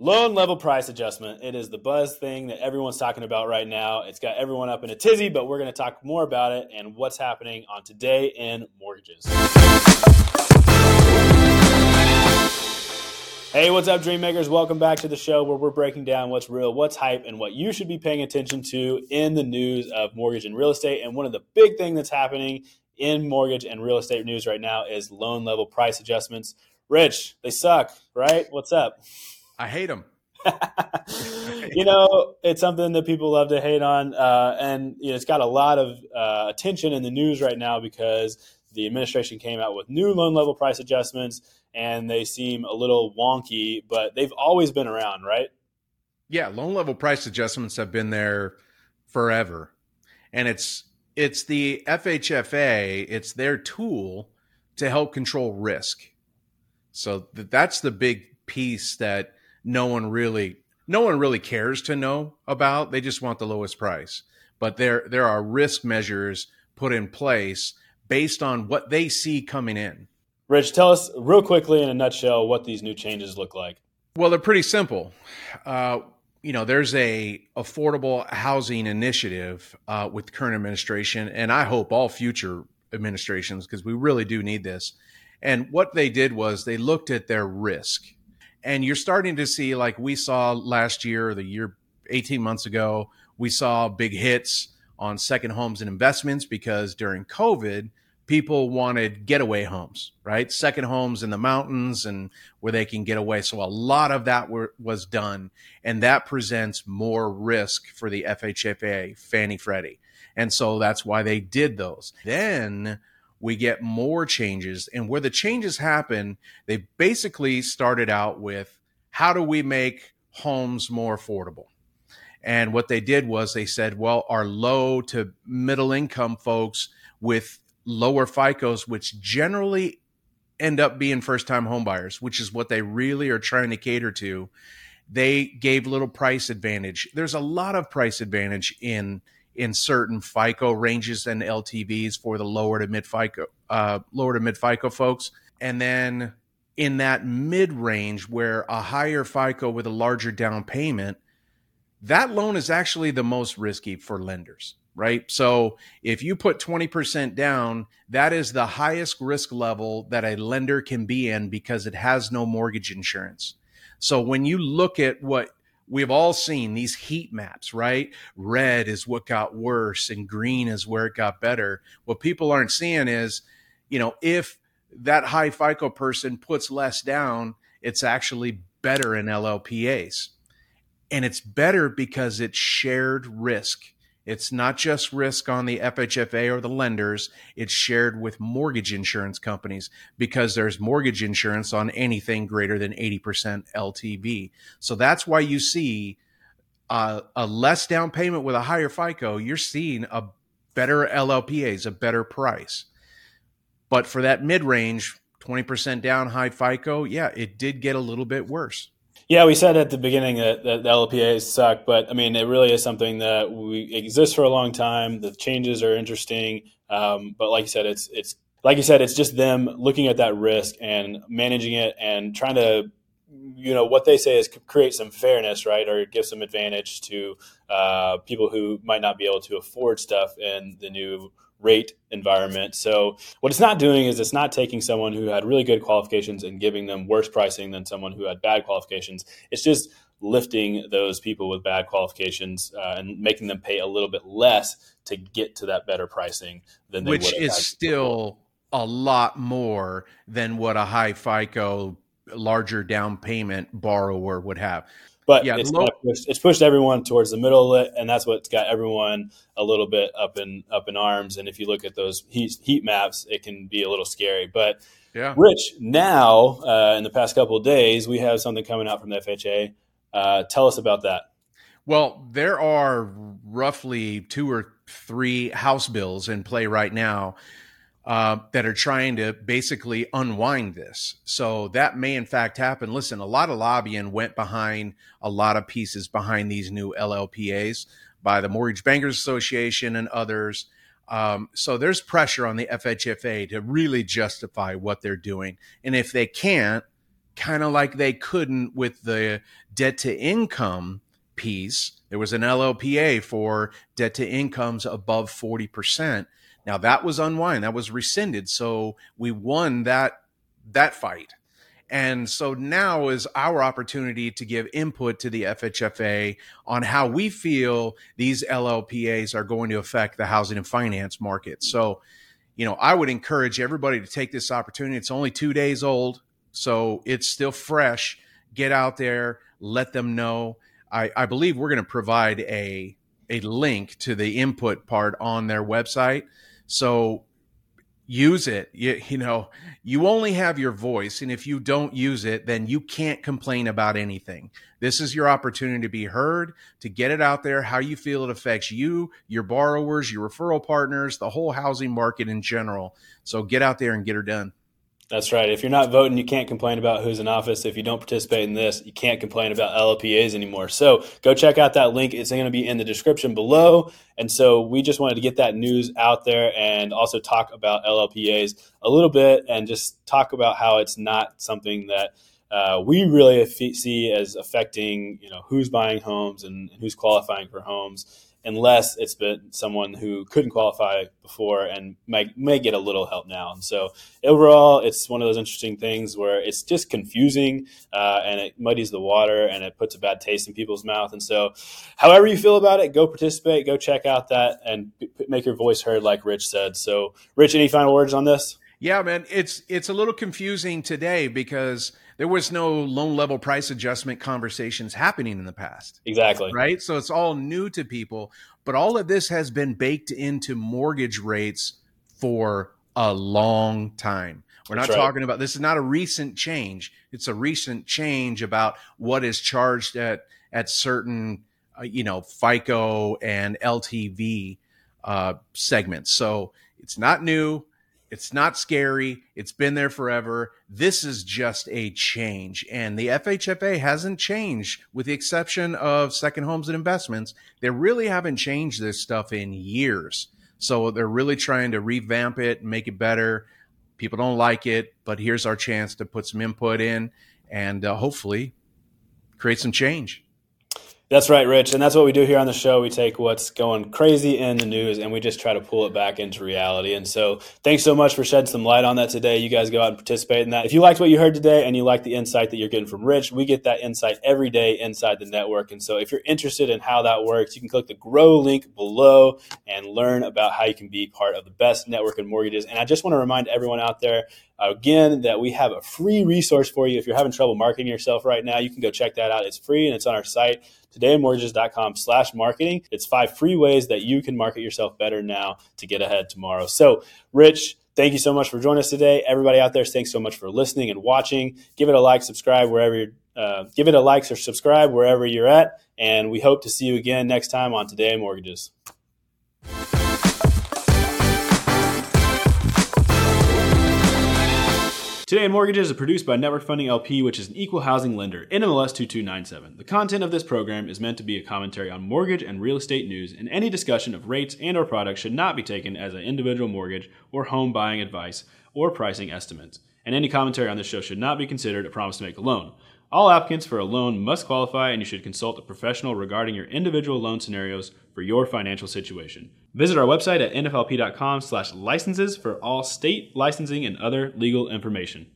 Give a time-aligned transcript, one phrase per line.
[0.00, 1.42] Loan level price adjustment.
[1.42, 4.02] It is the buzz thing that everyone's talking about right now.
[4.02, 6.68] It's got everyone up in a tizzy, but we're going to talk more about it
[6.72, 9.26] and what's happening on Today in Mortgages.
[13.50, 14.48] Hey, what's up, Dreammakers?
[14.48, 17.54] Welcome back to the show where we're breaking down what's real, what's hype, and what
[17.54, 21.02] you should be paying attention to in the news of mortgage and real estate.
[21.02, 24.60] And one of the big things that's happening in mortgage and real estate news right
[24.60, 26.54] now is loan level price adjustments.
[26.88, 28.46] Rich, they suck, right?
[28.50, 29.00] What's up?
[29.58, 30.04] I hate them.
[31.72, 35.24] you know, it's something that people love to hate on, uh, and you know, it's
[35.24, 38.38] got a lot of uh, attention in the news right now because
[38.72, 41.40] the administration came out with new loan level price adjustments,
[41.74, 45.48] and they seem a little wonky, but they've always been around, right?
[46.28, 48.54] Yeah, loan level price adjustments have been there
[49.06, 49.72] forever,
[50.32, 50.84] and it's
[51.16, 53.06] it's the FHFA.
[53.08, 54.30] It's their tool
[54.76, 56.10] to help control risk.
[56.92, 59.34] So that's the big piece that
[59.68, 62.90] no one really no one really cares to know about.
[62.90, 64.22] They just want the lowest price.
[64.58, 67.74] But there there are risk measures put in place
[68.08, 70.08] based on what they see coming in.
[70.48, 73.76] Rich, tell us real quickly in a nutshell what these new changes look like.
[74.16, 75.12] Well, they're pretty simple.
[75.66, 76.00] Uh,
[76.42, 81.92] you know, there's a affordable housing initiative uh, with the current administration, and I hope
[81.92, 84.94] all future administrations because we really do need this.
[85.42, 88.06] And what they did was they looked at their risk
[88.64, 91.76] and you're starting to see like we saw last year the year
[92.10, 97.90] 18 months ago we saw big hits on second homes and investments because during covid
[98.26, 100.52] people wanted getaway homes right?
[100.52, 102.28] Second homes in the mountains and
[102.60, 103.40] where they can get away.
[103.40, 105.50] So a lot of that were, was done
[105.82, 109.98] and that presents more risk for the fhfa fannie freddie.
[110.36, 112.12] And so that's why they did those.
[112.26, 113.00] Then
[113.40, 114.88] we get more changes.
[114.92, 118.78] And where the changes happen, they basically started out with
[119.10, 121.66] how do we make homes more affordable?
[122.42, 126.88] And what they did was they said, well, our low to middle income folks
[127.20, 130.00] with lower FICOs, which generally
[130.60, 134.12] end up being first time homebuyers, which is what they really are trying to cater
[134.12, 134.48] to,
[135.10, 137.08] they gave little price advantage.
[137.14, 139.22] There's a lot of price advantage in
[139.58, 144.40] in certain FICO ranges and LTVs for the lower to mid FICO, uh, lower to
[144.40, 145.32] mid FICO folks.
[145.60, 146.34] And then
[146.76, 151.18] in that mid range where a higher FICO with a larger down payment,
[152.00, 155.28] that loan is actually the most risky for lenders, right?
[155.28, 160.80] So if you put 20% down, that is the highest risk level that a lender
[160.80, 163.54] can be in because it has no mortgage insurance.
[163.98, 165.50] So when you look at what
[165.90, 168.12] we've all seen these heat maps, right?
[168.36, 171.82] Red is what got worse and green is where it got better.
[172.04, 173.42] What people aren't seeing is,
[173.88, 174.58] you know, if
[174.92, 180.28] that high FICO person puts less down, it's actually better in LLPAs.
[181.10, 183.92] And it's better because it's shared risk.
[184.28, 189.38] It's not just risk on the FHFA or the lenders, it's shared with mortgage insurance
[189.38, 194.50] companies because there's mortgage insurance on anything greater than 80% LTV.
[194.80, 196.18] So that's why you see
[196.90, 200.24] a, a less down payment with a higher FICO, you're seeing a
[200.74, 202.84] better LLPAs, a better price.
[203.88, 208.26] But for that mid range, 20% down high FICO, yeah, it did get a little
[208.26, 208.90] bit worse.
[209.28, 212.44] Yeah, we said at the beginning that, that the LPAs suck, but I mean, it
[212.44, 215.20] really is something that we exist for a long time.
[215.20, 219.12] The changes are interesting, um, but like you said, it's it's like you said, it's
[219.12, 222.90] just them looking at that risk and managing it and trying to,
[223.30, 227.36] you know, what they say is create some fairness, right, or give some advantage to
[227.68, 231.30] uh, people who might not be able to afford stuff in the new
[231.60, 232.74] rate environment.
[232.74, 236.44] So what it's not doing is it's not taking someone who had really good qualifications
[236.44, 239.24] and giving them worse pricing than someone who had bad qualifications.
[239.50, 244.08] It's just lifting those people with bad qualifications uh, and making them pay a little
[244.08, 248.38] bit less to get to that better pricing than they which is still
[248.72, 251.96] a lot more than what a high FICO
[252.34, 254.86] larger down payment borrower would have.
[255.28, 258.26] But yeah, it's, low- pushed, it's pushed everyone towards the middle of it, and that's
[258.26, 261.36] what's got everyone a little bit up in up in arms.
[261.36, 264.46] And if you look at those heat, heat maps, it can be a little scary.
[264.46, 264.80] But
[265.12, 265.34] yeah.
[265.36, 269.10] Rich, now uh, in the past couple of days, we have something coming out from
[269.10, 269.74] the FHA.
[270.14, 271.24] Uh, tell us about that.
[271.84, 273.12] Well, there are
[273.44, 277.36] roughly two or three House bills in play right now
[278.08, 281.16] uh, that are trying to basically unwind this.
[281.24, 282.94] So that may in fact happen.
[282.94, 287.84] Listen, a lot of lobbying went behind a lot of pieces behind these new LLPAs
[288.22, 290.70] by the Mortgage Bankers Association and others.
[291.06, 295.58] Um, so there's pressure on the FHFA to really justify what they're doing.
[295.84, 296.84] And if they can't,
[297.36, 299.42] kind of like they couldn't with the
[299.74, 301.02] debt to income
[301.36, 301.92] piece.
[302.08, 306.26] There was an LLPA for debt to incomes above 40%.
[306.68, 308.46] Now that was unwind, that was rescinded.
[308.46, 310.20] So we won that
[310.72, 311.32] that fight.
[311.88, 316.36] And so now is our opportunity to give input to the FHFA
[316.66, 321.64] on how we feel these LLPAs are going to affect the housing and finance market.
[321.64, 322.02] So,
[322.54, 324.98] you know, I would encourage everybody to take this opportunity.
[324.98, 326.20] It's only two days old,
[326.52, 328.18] so it's still fresh.
[328.52, 330.58] Get out there, let them know.
[330.92, 332.94] I, I believe we're going to provide a
[333.30, 336.24] a link to the input part on their website.
[336.68, 337.24] So
[338.06, 338.70] use it.
[338.72, 339.50] You, you know,
[339.82, 341.20] you only have your voice.
[341.20, 344.50] And if you don't use it, then you can't complain about anything.
[344.80, 348.24] This is your opportunity to be heard, to get it out there, how you feel
[348.24, 352.96] it affects you, your borrowers, your referral partners, the whole housing market in general.
[353.24, 354.52] So get out there and get her done.
[355.10, 355.48] That's right.
[355.48, 357.64] If you're not voting, you can't complain about who's in office.
[357.64, 360.68] If you don't participate in this, you can't complain about LLPAs anymore.
[360.68, 362.12] So go check out that link.
[362.12, 363.90] It's going to be in the description below.
[364.18, 367.84] And so we just wanted to get that news out there and also talk about
[367.84, 372.10] LLPAs a little bit and just talk about how it's not something that
[372.50, 377.60] uh, we really see as affecting, you know, who's buying homes and who's qualifying for
[377.60, 383.06] homes unless it's been someone who couldn't qualify before and might may get a little
[383.06, 383.52] help now.
[383.52, 383.90] And so
[384.24, 388.90] overall, it's one of those interesting things where it's just confusing uh, and it muddies
[388.90, 391.12] the water and it puts a bad taste in people's mouth.
[391.12, 391.52] And so,
[391.96, 394.92] however you feel about it, go participate, go check out that, and
[395.28, 396.76] make your voice heard, like Rich said.
[396.76, 398.56] So, Rich, any final words on this?
[398.80, 403.70] Yeah, man, it's it's a little confusing today because there was no loan level price
[403.70, 406.00] adjustment conversations happening in the past.
[406.04, 406.50] Exactly.
[406.52, 406.82] Right?
[406.82, 408.32] So it's all new to people,
[408.64, 411.74] but all of this has been baked into mortgage rates
[412.16, 414.42] for a long time.
[414.68, 416.92] We're not talking about this is not a recent change.
[417.10, 421.44] It's a recent change about what is charged at at certain
[421.78, 424.58] uh, you know FICO and LTV
[425.04, 426.10] uh, segments.
[426.10, 427.64] So it's not new.
[428.10, 429.22] It's not scary.
[429.36, 430.52] It's been there forever.
[430.68, 432.64] This is just a change.
[432.70, 437.34] And the FHFA hasn't changed, with the exception of second homes and investments.
[437.60, 440.28] They really haven't changed this stuff in years.
[440.58, 443.46] So they're really trying to revamp it and make it better.
[443.98, 447.10] People don't like it, but here's our chance to put some input in
[447.50, 448.54] and uh, hopefully
[449.36, 450.24] create some change.
[451.10, 451.72] That's right, Rich.
[451.72, 452.82] And that's what we do here on the show.
[452.82, 455.94] We take what's going crazy in the news and we just try to pull it
[455.94, 456.92] back into reality.
[456.92, 459.38] And so thanks so much for shedding some light on that today.
[459.38, 460.66] You guys go out and participate in that.
[460.66, 462.86] If you liked what you heard today and you like the insight that you're getting
[462.86, 465.72] from Rich, we get that insight every day inside the network.
[465.72, 468.74] And so if you're interested in how that works, you can click the grow link
[468.74, 472.66] below and learn about how you can be part of the best network in mortgages.
[472.66, 474.24] And I just want to remind everyone out there
[474.58, 476.98] again that we have a free resource for you.
[476.98, 479.44] If you're having trouble marketing yourself right now you can go check that out.
[479.44, 480.62] It's free and it's on our site.
[480.94, 482.82] Todaymortgages.com slash marketing.
[482.90, 486.66] It's five free ways that you can market yourself better now to get ahead tomorrow.
[486.66, 487.02] So
[487.32, 489.24] rich thank you so much for joining us today.
[489.26, 491.58] Everybody out there thanks so much for listening and watching.
[491.76, 495.24] Give it a like subscribe wherever you're uh, give it a like or subscribe wherever
[495.24, 495.80] you're at.
[495.96, 498.72] And we hope to see you again next time on today mortgages
[505.28, 508.46] Today in Mortgages is produced by Network Funding LP, which is an equal housing lender,
[508.50, 509.76] NMLS 2297.
[509.76, 512.78] The content of this program is meant to be a commentary on mortgage and real
[512.78, 516.14] estate news, and any discussion of rates and or products should not be taken as
[516.14, 519.80] an individual mortgage or home buying advice or pricing estimates.
[520.06, 522.40] And any commentary on this show should not be considered a promise to make a
[522.40, 522.72] loan.
[523.10, 526.66] All applicants for a loan must qualify, and you should consult a professional regarding your
[526.66, 529.50] individual loan scenarios for your financial situation.
[529.72, 535.28] Visit our website at nflp.com/licenses for all state licensing and other legal information.